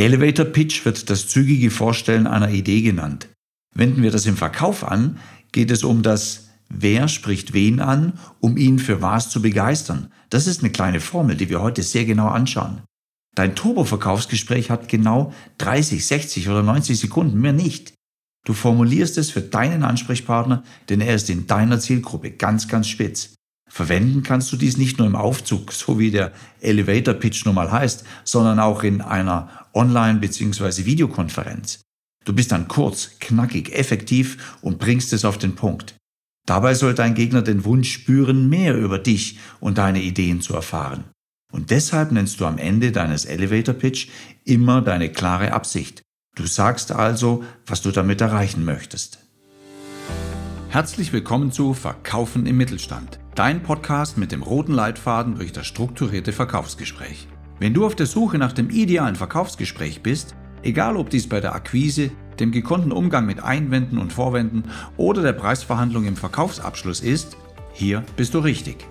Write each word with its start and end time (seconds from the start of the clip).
Elevator 0.00 0.46
Pitch 0.46 0.84
wird 0.84 1.10
das 1.10 1.28
zügige 1.28 1.70
Vorstellen 1.70 2.26
einer 2.26 2.50
Idee 2.50 2.80
genannt. 2.80 3.28
Wenden 3.74 4.02
wir 4.02 4.10
das 4.10 4.26
im 4.26 4.36
Verkauf 4.36 4.84
an, 4.84 5.18
geht 5.52 5.70
es 5.70 5.84
um 5.84 6.02
das 6.02 6.48
Wer 6.72 7.08
spricht 7.08 7.52
wen 7.52 7.80
an, 7.80 8.12
um 8.38 8.56
ihn 8.56 8.78
für 8.78 9.02
was 9.02 9.28
zu 9.28 9.42
begeistern. 9.42 10.12
Das 10.30 10.46
ist 10.46 10.60
eine 10.60 10.70
kleine 10.70 11.00
Formel, 11.00 11.36
die 11.36 11.48
wir 11.48 11.60
heute 11.60 11.82
sehr 11.82 12.04
genau 12.04 12.28
anschauen. 12.28 12.82
Dein 13.34 13.56
Turbo-Verkaufsgespräch 13.56 14.70
hat 14.70 14.88
genau 14.88 15.34
30, 15.58 16.06
60 16.06 16.48
oder 16.48 16.62
90 16.62 16.98
Sekunden, 16.98 17.40
mehr 17.40 17.52
nicht. 17.52 17.94
Du 18.46 18.52
formulierst 18.52 19.18
es 19.18 19.30
für 19.30 19.42
deinen 19.42 19.82
Ansprechpartner, 19.82 20.62
denn 20.88 21.00
er 21.00 21.16
ist 21.16 21.28
in 21.28 21.48
deiner 21.48 21.80
Zielgruppe 21.80 22.30
ganz, 22.30 22.68
ganz 22.68 22.88
spitz. 22.88 23.34
Verwenden 23.70 24.24
kannst 24.24 24.50
du 24.52 24.56
dies 24.56 24.76
nicht 24.76 24.98
nur 24.98 25.06
im 25.06 25.14
Aufzug, 25.14 25.72
so 25.72 26.00
wie 26.00 26.10
der 26.10 26.32
Elevator 26.60 27.14
Pitch 27.14 27.46
nun 27.46 27.54
mal 27.54 27.70
heißt, 27.70 28.04
sondern 28.24 28.58
auch 28.58 28.82
in 28.82 29.00
einer 29.00 29.48
Online- 29.72 30.18
bzw. 30.18 30.84
Videokonferenz. 30.86 31.80
Du 32.24 32.34
bist 32.34 32.50
dann 32.50 32.66
kurz, 32.66 33.12
knackig, 33.20 33.72
effektiv 33.72 34.58
und 34.60 34.80
bringst 34.80 35.12
es 35.12 35.24
auf 35.24 35.38
den 35.38 35.54
Punkt. 35.54 35.94
Dabei 36.46 36.74
soll 36.74 36.94
dein 36.94 37.14
Gegner 37.14 37.42
den 37.42 37.64
Wunsch 37.64 37.92
spüren, 37.92 38.48
mehr 38.48 38.76
über 38.76 38.98
dich 38.98 39.38
und 39.60 39.78
deine 39.78 40.02
Ideen 40.02 40.40
zu 40.40 40.52
erfahren. 40.54 41.04
Und 41.52 41.70
deshalb 41.70 42.10
nennst 42.10 42.40
du 42.40 42.46
am 42.46 42.58
Ende 42.58 42.90
deines 42.90 43.24
Elevator 43.24 43.74
Pitch 43.74 44.08
immer 44.44 44.82
deine 44.82 45.10
klare 45.10 45.52
Absicht. 45.52 46.02
Du 46.34 46.44
sagst 46.44 46.90
also, 46.90 47.44
was 47.66 47.82
du 47.82 47.92
damit 47.92 48.20
erreichen 48.20 48.64
möchtest. 48.64 49.20
Herzlich 50.70 51.12
willkommen 51.12 51.52
zu 51.52 51.74
Verkaufen 51.74 52.46
im 52.46 52.56
Mittelstand, 52.56 53.18
dein 53.40 53.62
Podcast 53.62 54.18
mit 54.18 54.32
dem 54.32 54.42
roten 54.42 54.74
Leitfaden 54.74 55.36
durch 55.36 55.50
das 55.50 55.66
strukturierte 55.66 56.30
Verkaufsgespräch. 56.30 57.26
Wenn 57.58 57.72
du 57.72 57.86
auf 57.86 57.96
der 57.96 58.04
Suche 58.04 58.36
nach 58.36 58.52
dem 58.52 58.68
idealen 58.68 59.16
Verkaufsgespräch 59.16 60.02
bist, 60.02 60.34
egal 60.62 60.94
ob 60.98 61.08
dies 61.08 61.26
bei 61.26 61.40
der 61.40 61.54
Akquise, 61.54 62.10
dem 62.38 62.52
gekonnten 62.52 62.92
Umgang 62.92 63.24
mit 63.24 63.42
Einwänden 63.42 63.96
und 63.96 64.12
Vorwänden 64.12 64.64
oder 64.98 65.22
der 65.22 65.32
Preisverhandlung 65.32 66.04
im 66.04 66.16
Verkaufsabschluss 66.16 67.00
ist, 67.00 67.38
hier 67.72 68.04
bist 68.14 68.34
du 68.34 68.40
richtig. 68.40 68.86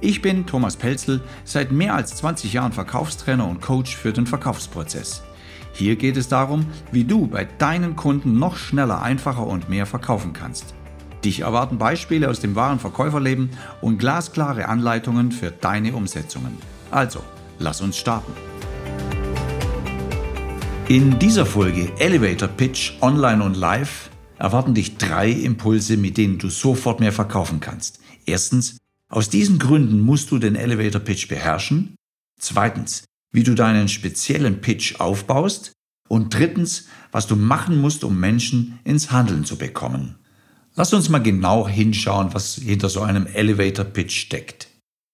Ich 0.00 0.20
bin 0.20 0.44
Thomas 0.44 0.74
Pelzel, 0.74 1.20
seit 1.44 1.70
mehr 1.70 1.94
als 1.94 2.16
20 2.16 2.52
Jahren 2.52 2.72
Verkaufstrainer 2.72 3.46
und 3.46 3.62
Coach 3.62 3.94
für 3.94 4.12
den 4.12 4.26
Verkaufsprozess. 4.26 5.22
Hier 5.72 5.94
geht 5.94 6.16
es 6.16 6.26
darum, 6.26 6.66
wie 6.90 7.04
du 7.04 7.28
bei 7.28 7.44
deinen 7.44 7.94
Kunden 7.94 8.40
noch 8.40 8.56
schneller, 8.56 9.02
einfacher 9.02 9.46
und 9.46 9.68
mehr 9.68 9.86
verkaufen 9.86 10.32
kannst. 10.32 10.74
Dich 11.24 11.40
erwarten 11.40 11.78
Beispiele 11.78 12.28
aus 12.28 12.40
dem 12.40 12.54
wahren 12.54 12.78
Verkäuferleben 12.78 13.50
und 13.80 13.98
glasklare 13.98 14.68
Anleitungen 14.68 15.32
für 15.32 15.50
deine 15.50 15.94
Umsetzungen. 15.94 16.58
Also, 16.90 17.20
lass 17.58 17.80
uns 17.80 17.96
starten. 17.96 18.32
In 20.88 21.18
dieser 21.18 21.46
Folge 21.46 21.90
Elevator 21.98 22.48
Pitch 22.48 22.92
Online 23.00 23.42
und 23.42 23.56
Live 23.56 24.10
erwarten 24.38 24.74
dich 24.74 24.98
drei 24.98 25.30
Impulse, 25.30 25.96
mit 25.96 26.18
denen 26.18 26.38
du 26.38 26.50
sofort 26.50 27.00
mehr 27.00 27.12
verkaufen 27.12 27.58
kannst. 27.58 28.00
Erstens, 28.26 28.76
aus 29.10 29.30
diesen 29.30 29.58
Gründen 29.58 30.00
musst 30.00 30.30
du 30.30 30.38
den 30.38 30.56
Elevator 30.56 31.00
Pitch 31.00 31.28
beherrschen. 31.28 31.94
Zweitens, 32.38 33.04
wie 33.32 33.44
du 33.44 33.54
deinen 33.54 33.88
speziellen 33.88 34.60
Pitch 34.60 35.00
aufbaust. 35.00 35.72
Und 36.06 36.34
drittens, 36.34 36.88
was 37.12 37.26
du 37.26 37.34
machen 37.34 37.80
musst, 37.80 38.04
um 38.04 38.20
Menschen 38.20 38.78
ins 38.84 39.10
Handeln 39.10 39.46
zu 39.46 39.56
bekommen. 39.56 40.16
Lass 40.76 40.92
uns 40.92 41.08
mal 41.08 41.20
genau 41.20 41.68
hinschauen, 41.68 42.34
was 42.34 42.56
hinter 42.56 42.88
so 42.88 43.00
einem 43.00 43.26
Elevator 43.26 43.84
Pitch 43.84 44.18
steckt. 44.18 44.68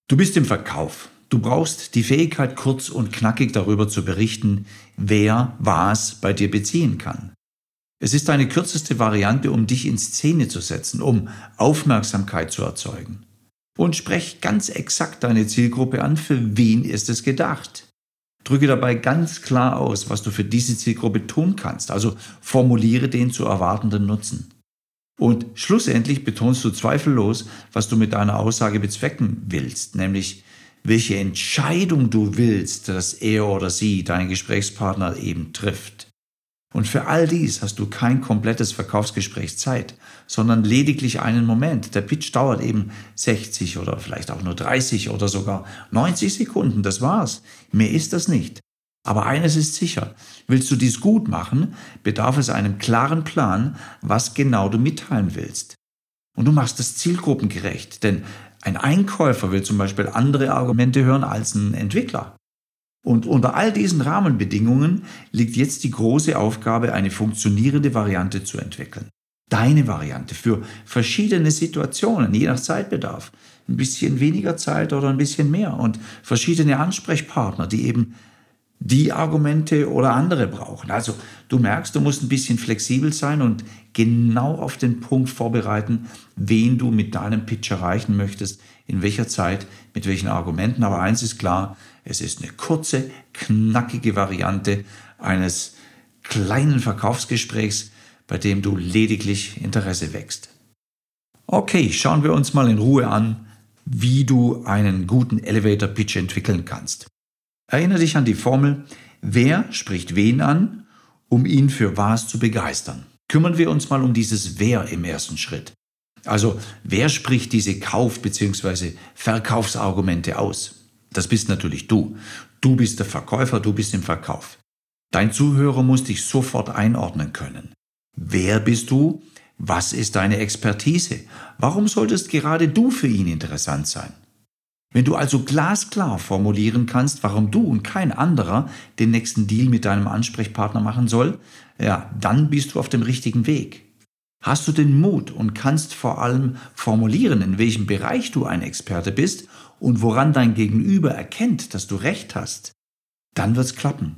Du 0.07 0.17
bist 0.17 0.35
im 0.35 0.45
Verkauf. 0.45 1.09
Du 1.29 1.39
brauchst 1.39 1.95
die 1.95 2.03
Fähigkeit, 2.03 2.55
kurz 2.55 2.89
und 2.89 3.13
knackig 3.13 3.53
darüber 3.53 3.87
zu 3.87 4.03
berichten, 4.03 4.65
wer 4.97 5.55
was 5.59 6.15
bei 6.15 6.33
dir 6.33 6.49
beziehen 6.49 6.97
kann. 6.97 7.31
Es 8.03 8.15
ist 8.15 8.27
deine 8.27 8.47
kürzeste 8.47 8.97
Variante, 8.97 9.51
um 9.51 9.67
dich 9.67 9.85
in 9.85 9.99
Szene 9.99 10.47
zu 10.47 10.59
setzen, 10.59 11.01
um 11.01 11.29
Aufmerksamkeit 11.57 12.51
zu 12.51 12.63
erzeugen. 12.63 13.23
Und 13.77 13.95
sprech 13.95 14.41
ganz 14.41 14.69
exakt 14.69 15.23
deine 15.23 15.45
Zielgruppe 15.45 16.03
an, 16.03 16.17
für 16.17 16.57
wen 16.57 16.83
ist 16.83 17.07
es 17.07 17.23
gedacht. 17.23 17.87
Drücke 18.43 18.65
dabei 18.65 18.95
ganz 18.95 19.43
klar 19.43 19.79
aus, 19.79 20.09
was 20.09 20.23
du 20.23 20.31
für 20.31 20.43
diese 20.43 20.75
Zielgruppe 20.75 21.27
tun 21.27 21.55
kannst, 21.55 21.91
also 21.91 22.15
formuliere 22.41 23.07
den 23.07 23.31
zu 23.31 23.45
erwartenden 23.45 24.07
Nutzen. 24.07 24.49
Und 25.21 25.45
schlussendlich 25.53 26.23
betonst 26.23 26.65
du 26.65 26.71
zweifellos, 26.71 27.45
was 27.73 27.87
du 27.87 27.95
mit 27.95 28.13
deiner 28.13 28.39
Aussage 28.39 28.79
bezwecken 28.79 29.43
willst, 29.45 29.95
nämlich 29.95 30.43
welche 30.83 31.15
Entscheidung 31.17 32.09
du 32.09 32.37
willst, 32.37 32.89
dass 32.89 33.13
er 33.13 33.45
oder 33.45 33.69
sie, 33.69 34.03
dein 34.03 34.29
Gesprächspartner, 34.29 35.17
eben 35.17 35.53
trifft. 35.53 36.07
Und 36.73 36.87
für 36.87 37.05
all 37.05 37.27
dies 37.27 37.61
hast 37.61 37.77
du 37.77 37.85
kein 37.85 38.21
komplettes 38.21 38.71
Verkaufsgespräch 38.71 39.59
Zeit, 39.59 39.93
sondern 40.25 40.63
lediglich 40.63 41.19
einen 41.19 41.45
Moment. 41.45 41.93
Der 41.93 42.01
Pitch 42.01 42.33
dauert 42.33 42.59
eben 42.59 42.89
60 43.13 43.77
oder 43.77 43.99
vielleicht 43.99 44.31
auch 44.31 44.41
nur 44.41 44.55
30 44.55 45.11
oder 45.11 45.27
sogar 45.27 45.65
90 45.91 46.33
Sekunden. 46.33 46.81
Das 46.81 46.99
war's. 46.99 47.43
Mehr 47.71 47.91
ist 47.91 48.13
das 48.13 48.27
nicht. 48.27 48.59
Aber 49.03 49.25
eines 49.25 49.55
ist 49.55 49.75
sicher. 49.75 50.13
Willst 50.47 50.69
du 50.69 50.75
dies 50.75 50.99
gut 50.99 51.27
machen, 51.27 51.75
bedarf 52.03 52.37
es 52.37 52.49
einem 52.49 52.77
klaren 52.77 53.23
Plan, 53.23 53.75
was 54.01 54.33
genau 54.33 54.69
du 54.69 54.77
mitteilen 54.77 55.33
willst. 55.35 55.75
Und 56.37 56.45
du 56.45 56.51
machst 56.51 56.79
es 56.79 56.97
zielgruppengerecht, 56.97 58.03
denn 58.03 58.23
ein 58.61 58.77
Einkäufer 58.77 59.51
will 59.51 59.63
zum 59.63 59.77
Beispiel 59.77 60.07
andere 60.07 60.53
Argumente 60.53 61.03
hören 61.03 61.23
als 61.23 61.55
ein 61.55 61.73
Entwickler. 61.73 62.35
Und 63.03 63.25
unter 63.25 63.55
all 63.55 63.73
diesen 63.73 64.01
Rahmenbedingungen 64.01 65.03
liegt 65.31 65.55
jetzt 65.55 65.83
die 65.83 65.89
große 65.89 66.37
Aufgabe, 66.37 66.93
eine 66.93 67.09
funktionierende 67.09 67.95
Variante 67.95 68.43
zu 68.43 68.59
entwickeln. 68.59 69.09
Deine 69.49 69.87
Variante 69.87 70.35
für 70.35 70.61
verschiedene 70.85 71.49
Situationen, 71.49 72.33
je 72.33 72.45
nach 72.45 72.59
Zeitbedarf. 72.59 73.31
Ein 73.67 73.77
bisschen 73.77 74.19
weniger 74.19 74.55
Zeit 74.55 74.93
oder 74.93 75.09
ein 75.09 75.17
bisschen 75.17 75.49
mehr 75.49 75.73
und 75.77 75.99
verschiedene 76.21 76.77
Ansprechpartner, 76.77 77.67
die 77.67 77.87
eben 77.87 78.15
die 78.83 79.11
Argumente 79.11 79.91
oder 79.91 80.13
andere 80.13 80.47
brauchen. 80.47 80.89
Also 80.89 81.13
du 81.49 81.59
merkst, 81.59 81.95
du 81.95 82.01
musst 82.01 82.23
ein 82.23 82.29
bisschen 82.29 82.57
flexibel 82.57 83.13
sein 83.13 83.43
und 83.43 83.63
genau 83.93 84.55
auf 84.55 84.77
den 84.77 84.99
Punkt 84.99 85.29
vorbereiten, 85.29 86.07
wen 86.35 86.79
du 86.79 86.89
mit 86.89 87.13
deinem 87.13 87.45
Pitch 87.45 87.69
erreichen 87.69 88.17
möchtest, 88.17 88.59
in 88.87 89.03
welcher 89.03 89.27
Zeit, 89.27 89.67
mit 89.93 90.07
welchen 90.07 90.27
Argumenten. 90.27 90.83
Aber 90.83 90.99
eins 90.99 91.21
ist 91.21 91.37
klar, 91.37 91.77
es 92.03 92.21
ist 92.21 92.41
eine 92.41 92.51
kurze, 92.51 93.11
knackige 93.33 94.15
Variante 94.15 94.83
eines 95.19 95.75
kleinen 96.23 96.79
Verkaufsgesprächs, 96.79 97.91
bei 98.25 98.39
dem 98.39 98.63
du 98.63 98.75
lediglich 98.75 99.63
Interesse 99.63 100.11
wächst. 100.11 100.49
Okay, 101.45 101.91
schauen 101.91 102.23
wir 102.23 102.33
uns 102.33 102.55
mal 102.55 102.67
in 102.67 102.79
Ruhe 102.79 103.07
an, 103.07 103.45
wie 103.85 104.25
du 104.25 104.63
einen 104.65 105.05
guten 105.05 105.37
Elevator 105.37 105.89
Pitch 105.89 106.15
entwickeln 106.15 106.65
kannst. 106.65 107.11
Erinnere 107.71 107.99
dich 107.99 108.17
an 108.17 108.25
die 108.25 108.35
Formel, 108.35 108.83
wer 109.21 109.71
spricht 109.71 110.13
wen 110.15 110.41
an, 110.41 110.85
um 111.29 111.45
ihn 111.45 111.69
für 111.69 111.95
was 111.95 112.27
zu 112.27 112.37
begeistern. 112.37 113.05
Kümmern 113.29 113.57
wir 113.57 113.71
uns 113.71 113.89
mal 113.89 114.03
um 114.03 114.13
dieses 114.13 114.59
Wer 114.59 114.89
im 114.89 115.05
ersten 115.05 115.37
Schritt. 115.37 115.71
Also, 116.25 116.59
wer 116.83 117.07
spricht 117.07 117.53
diese 117.53 117.79
Kauf- 117.79 118.21
bzw. 118.21 118.91
Verkaufsargumente 119.15 120.37
aus? 120.37 120.89
Das 121.13 121.29
bist 121.29 121.47
natürlich 121.47 121.87
du. 121.87 122.17
Du 122.59 122.75
bist 122.75 122.99
der 122.99 123.05
Verkäufer, 123.05 123.61
du 123.61 123.71
bist 123.71 123.93
im 123.93 124.03
Verkauf. 124.03 124.57
Dein 125.09 125.31
Zuhörer 125.31 125.81
muss 125.81 126.03
dich 126.03 126.25
sofort 126.25 126.69
einordnen 126.69 127.31
können. 127.31 127.73
Wer 128.17 128.59
bist 128.59 128.91
du? 128.91 129.21
Was 129.57 129.93
ist 129.93 130.17
deine 130.17 130.37
Expertise? 130.37 131.21
Warum 131.57 131.87
solltest 131.87 132.29
gerade 132.29 132.67
du 132.67 132.91
für 132.91 133.07
ihn 133.07 133.27
interessant 133.27 133.87
sein? 133.87 134.11
Wenn 134.93 135.05
du 135.05 135.15
also 135.15 135.43
glasklar 135.43 136.19
formulieren 136.19 136.85
kannst, 136.85 137.23
warum 137.23 137.49
du 137.49 137.61
und 137.61 137.83
kein 137.83 138.11
anderer 138.11 138.69
den 138.99 139.11
nächsten 139.11 139.47
Deal 139.47 139.69
mit 139.69 139.85
deinem 139.85 140.07
Ansprechpartner 140.07 140.81
machen 140.81 141.07
soll, 141.07 141.39
ja, 141.79 142.11
dann 142.19 142.49
bist 142.49 142.73
du 142.73 142.79
auf 142.79 142.89
dem 142.89 143.01
richtigen 143.01 143.47
Weg. 143.47 143.85
Hast 144.43 144.67
du 144.67 144.71
den 144.71 144.99
Mut 144.99 145.31
und 145.31 145.53
kannst 145.53 145.93
vor 145.93 146.21
allem 146.21 146.57
formulieren, 146.73 147.41
in 147.41 147.57
welchem 147.57 147.85
Bereich 147.85 148.31
du 148.31 148.45
ein 148.45 148.63
Experte 148.63 149.11
bist 149.11 149.47
und 149.79 150.01
woran 150.01 150.33
dein 150.33 150.55
Gegenüber 150.55 151.11
erkennt, 151.11 151.73
dass 151.73 151.87
du 151.87 151.95
recht 151.95 152.35
hast, 152.35 152.71
dann 153.33 153.55
wird's 153.55 153.75
klappen. 153.75 154.17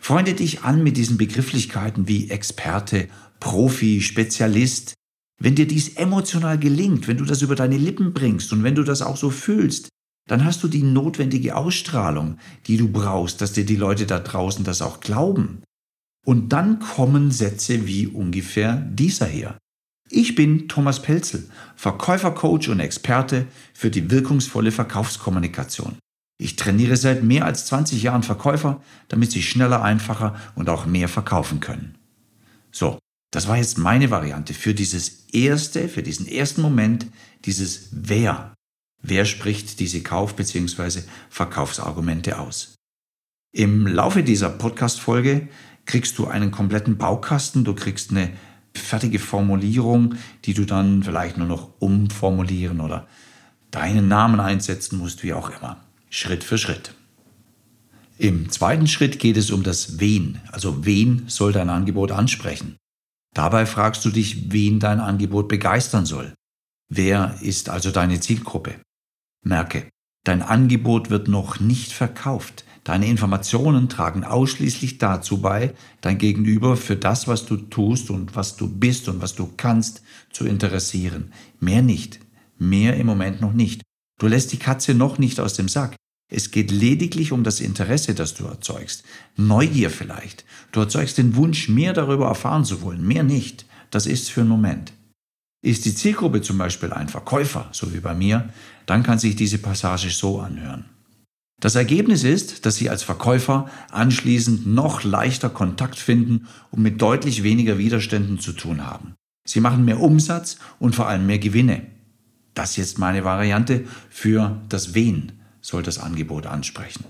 Freunde 0.00 0.34
dich 0.34 0.64
an 0.64 0.82
mit 0.82 0.98
diesen 0.98 1.16
Begrifflichkeiten 1.16 2.08
wie 2.08 2.28
Experte, 2.28 3.08
Profi, 3.40 4.02
Spezialist. 4.02 4.92
Wenn 5.40 5.54
dir 5.54 5.66
dies 5.66 5.96
emotional 5.96 6.58
gelingt, 6.58 7.08
wenn 7.08 7.16
du 7.16 7.24
das 7.24 7.40
über 7.40 7.54
deine 7.54 7.78
Lippen 7.78 8.12
bringst 8.12 8.52
und 8.52 8.64
wenn 8.64 8.74
du 8.74 8.82
das 8.82 9.02
auch 9.02 9.16
so 9.16 9.30
fühlst, 9.30 9.88
dann 10.26 10.44
hast 10.44 10.62
du 10.62 10.68
die 10.68 10.82
notwendige 10.82 11.56
Ausstrahlung, 11.56 12.38
die 12.66 12.76
du 12.76 12.88
brauchst, 12.88 13.40
dass 13.40 13.52
dir 13.52 13.66
die 13.66 13.76
Leute 13.76 14.06
da 14.06 14.18
draußen 14.18 14.64
das 14.64 14.82
auch 14.82 15.00
glauben. 15.00 15.62
Und 16.24 16.52
dann 16.52 16.78
kommen 16.78 17.30
Sätze 17.30 17.86
wie 17.86 18.06
ungefähr 18.06 18.76
dieser 18.76 19.26
hier. 19.26 19.58
Ich 20.10 20.34
bin 20.34 20.68
Thomas 20.68 21.02
Pelzel, 21.02 21.48
Verkäufercoach 21.76 22.68
und 22.68 22.80
Experte 22.80 23.46
für 23.72 23.90
die 23.90 24.10
wirkungsvolle 24.10 24.70
Verkaufskommunikation. 24.70 25.96
Ich 26.38 26.56
trainiere 26.56 26.96
seit 26.96 27.22
mehr 27.22 27.44
als 27.44 27.66
20 27.66 28.02
Jahren 28.02 28.22
Verkäufer, 28.22 28.82
damit 29.08 29.32
sie 29.32 29.42
schneller, 29.42 29.82
einfacher 29.82 30.36
und 30.54 30.68
auch 30.68 30.86
mehr 30.86 31.08
verkaufen 31.08 31.60
können. 31.60 31.96
So, 32.72 32.98
das 33.30 33.48
war 33.48 33.56
jetzt 33.56 33.78
meine 33.78 34.10
Variante 34.10 34.54
für 34.54 34.74
dieses 34.74 35.26
erste, 35.32 35.88
für 35.88 36.02
diesen 36.02 36.26
ersten 36.26 36.62
Moment, 36.62 37.06
dieses 37.44 37.88
Wer. 37.92 38.54
Wer 39.06 39.26
spricht 39.26 39.80
diese 39.80 40.02
Kauf- 40.02 40.34
bzw. 40.34 41.02
Verkaufsargumente 41.28 42.38
aus? 42.38 42.74
Im 43.54 43.86
Laufe 43.86 44.22
dieser 44.22 44.48
Podcast-Folge 44.48 45.48
kriegst 45.84 46.16
du 46.16 46.26
einen 46.26 46.50
kompletten 46.50 46.96
Baukasten, 46.96 47.64
du 47.64 47.74
kriegst 47.74 48.10
eine 48.10 48.30
fertige 48.74 49.18
Formulierung, 49.18 50.14
die 50.46 50.54
du 50.54 50.64
dann 50.64 51.02
vielleicht 51.02 51.36
nur 51.36 51.46
noch 51.46 51.68
umformulieren 51.80 52.80
oder 52.80 53.06
deinen 53.70 54.08
Namen 54.08 54.40
einsetzen 54.40 54.98
musst, 54.98 55.22
wie 55.22 55.34
auch 55.34 55.50
immer. 55.50 55.84
Schritt 56.08 56.42
für 56.42 56.56
Schritt. 56.56 56.94
Im 58.16 58.48
zweiten 58.48 58.86
Schritt 58.86 59.18
geht 59.18 59.36
es 59.36 59.50
um 59.50 59.62
das 59.64 60.00
Wen, 60.00 60.40
also 60.50 60.86
wen 60.86 61.24
soll 61.26 61.52
dein 61.52 61.68
Angebot 61.68 62.10
ansprechen. 62.10 62.76
Dabei 63.34 63.66
fragst 63.66 64.02
du 64.06 64.10
dich, 64.10 64.50
wen 64.50 64.80
dein 64.80 65.00
Angebot 65.00 65.48
begeistern 65.48 66.06
soll. 66.06 66.32
Wer 66.88 67.36
ist 67.42 67.68
also 67.68 67.90
deine 67.90 68.18
Zielgruppe? 68.20 68.76
Merke, 69.44 69.88
dein 70.24 70.42
Angebot 70.42 71.10
wird 71.10 71.28
noch 71.28 71.60
nicht 71.60 71.92
verkauft. 71.92 72.64
Deine 72.82 73.06
Informationen 73.06 73.88
tragen 73.88 74.24
ausschließlich 74.24 74.98
dazu 74.98 75.40
bei, 75.40 75.74
dein 76.00 76.18
Gegenüber 76.18 76.76
für 76.76 76.96
das, 76.96 77.28
was 77.28 77.46
du 77.46 77.56
tust 77.56 78.10
und 78.10 78.36
was 78.36 78.56
du 78.56 78.68
bist 78.68 79.08
und 79.08 79.22
was 79.22 79.34
du 79.34 79.50
kannst, 79.56 80.02
zu 80.32 80.46
interessieren. 80.46 81.32
Mehr 81.60 81.82
nicht. 81.82 82.20
Mehr 82.58 82.96
im 82.96 83.06
Moment 83.06 83.40
noch 83.40 83.52
nicht. 83.52 83.82
Du 84.18 84.26
lässt 84.26 84.52
die 84.52 84.58
Katze 84.58 84.94
noch 84.94 85.18
nicht 85.18 85.40
aus 85.40 85.54
dem 85.54 85.68
Sack. 85.68 85.96
Es 86.30 86.50
geht 86.50 86.70
lediglich 86.70 87.32
um 87.32 87.44
das 87.44 87.60
Interesse, 87.60 88.14
das 88.14 88.34
du 88.34 88.46
erzeugst. 88.46 89.04
Neugier 89.36 89.90
vielleicht. 89.90 90.44
Du 90.72 90.80
erzeugst 90.80 91.18
den 91.18 91.36
Wunsch, 91.36 91.68
mehr 91.68 91.92
darüber 91.92 92.28
erfahren 92.28 92.64
zu 92.64 92.80
wollen. 92.80 93.06
Mehr 93.06 93.24
nicht. 93.24 93.66
Das 93.90 94.06
ist 94.06 94.30
für 94.30 94.40
einen 94.40 94.50
Moment. 94.50 94.92
Ist 95.64 95.86
die 95.86 95.94
Zielgruppe 95.94 96.42
zum 96.42 96.58
Beispiel 96.58 96.92
ein 96.92 97.08
Verkäufer, 97.08 97.70
so 97.72 97.94
wie 97.94 98.00
bei 98.00 98.14
mir, 98.14 98.50
dann 98.84 99.02
kann 99.02 99.18
sich 99.18 99.34
diese 99.34 99.56
Passage 99.56 100.10
so 100.10 100.38
anhören. 100.38 100.84
Das 101.58 101.74
Ergebnis 101.74 102.22
ist, 102.22 102.66
dass 102.66 102.76
Sie 102.76 102.90
als 102.90 103.02
Verkäufer 103.02 103.70
anschließend 103.90 104.66
noch 104.66 105.04
leichter 105.04 105.48
Kontakt 105.48 105.98
finden 105.98 106.48
und 106.70 106.82
mit 106.82 107.00
deutlich 107.00 107.44
weniger 107.44 107.78
Widerständen 107.78 108.38
zu 108.38 108.52
tun 108.52 108.84
haben. 108.84 109.14
Sie 109.46 109.60
machen 109.60 109.86
mehr 109.86 110.00
Umsatz 110.00 110.58
und 110.78 110.94
vor 110.94 111.08
allem 111.08 111.24
mehr 111.24 111.38
Gewinne. 111.38 111.86
Das 112.52 112.72
ist 112.72 112.76
jetzt 112.76 112.98
meine 112.98 113.24
Variante 113.24 113.86
für 114.10 114.60
das 114.68 114.92
Wen 114.92 115.32
soll 115.62 115.82
das 115.82 115.98
Angebot 115.98 116.44
ansprechen. 116.44 117.06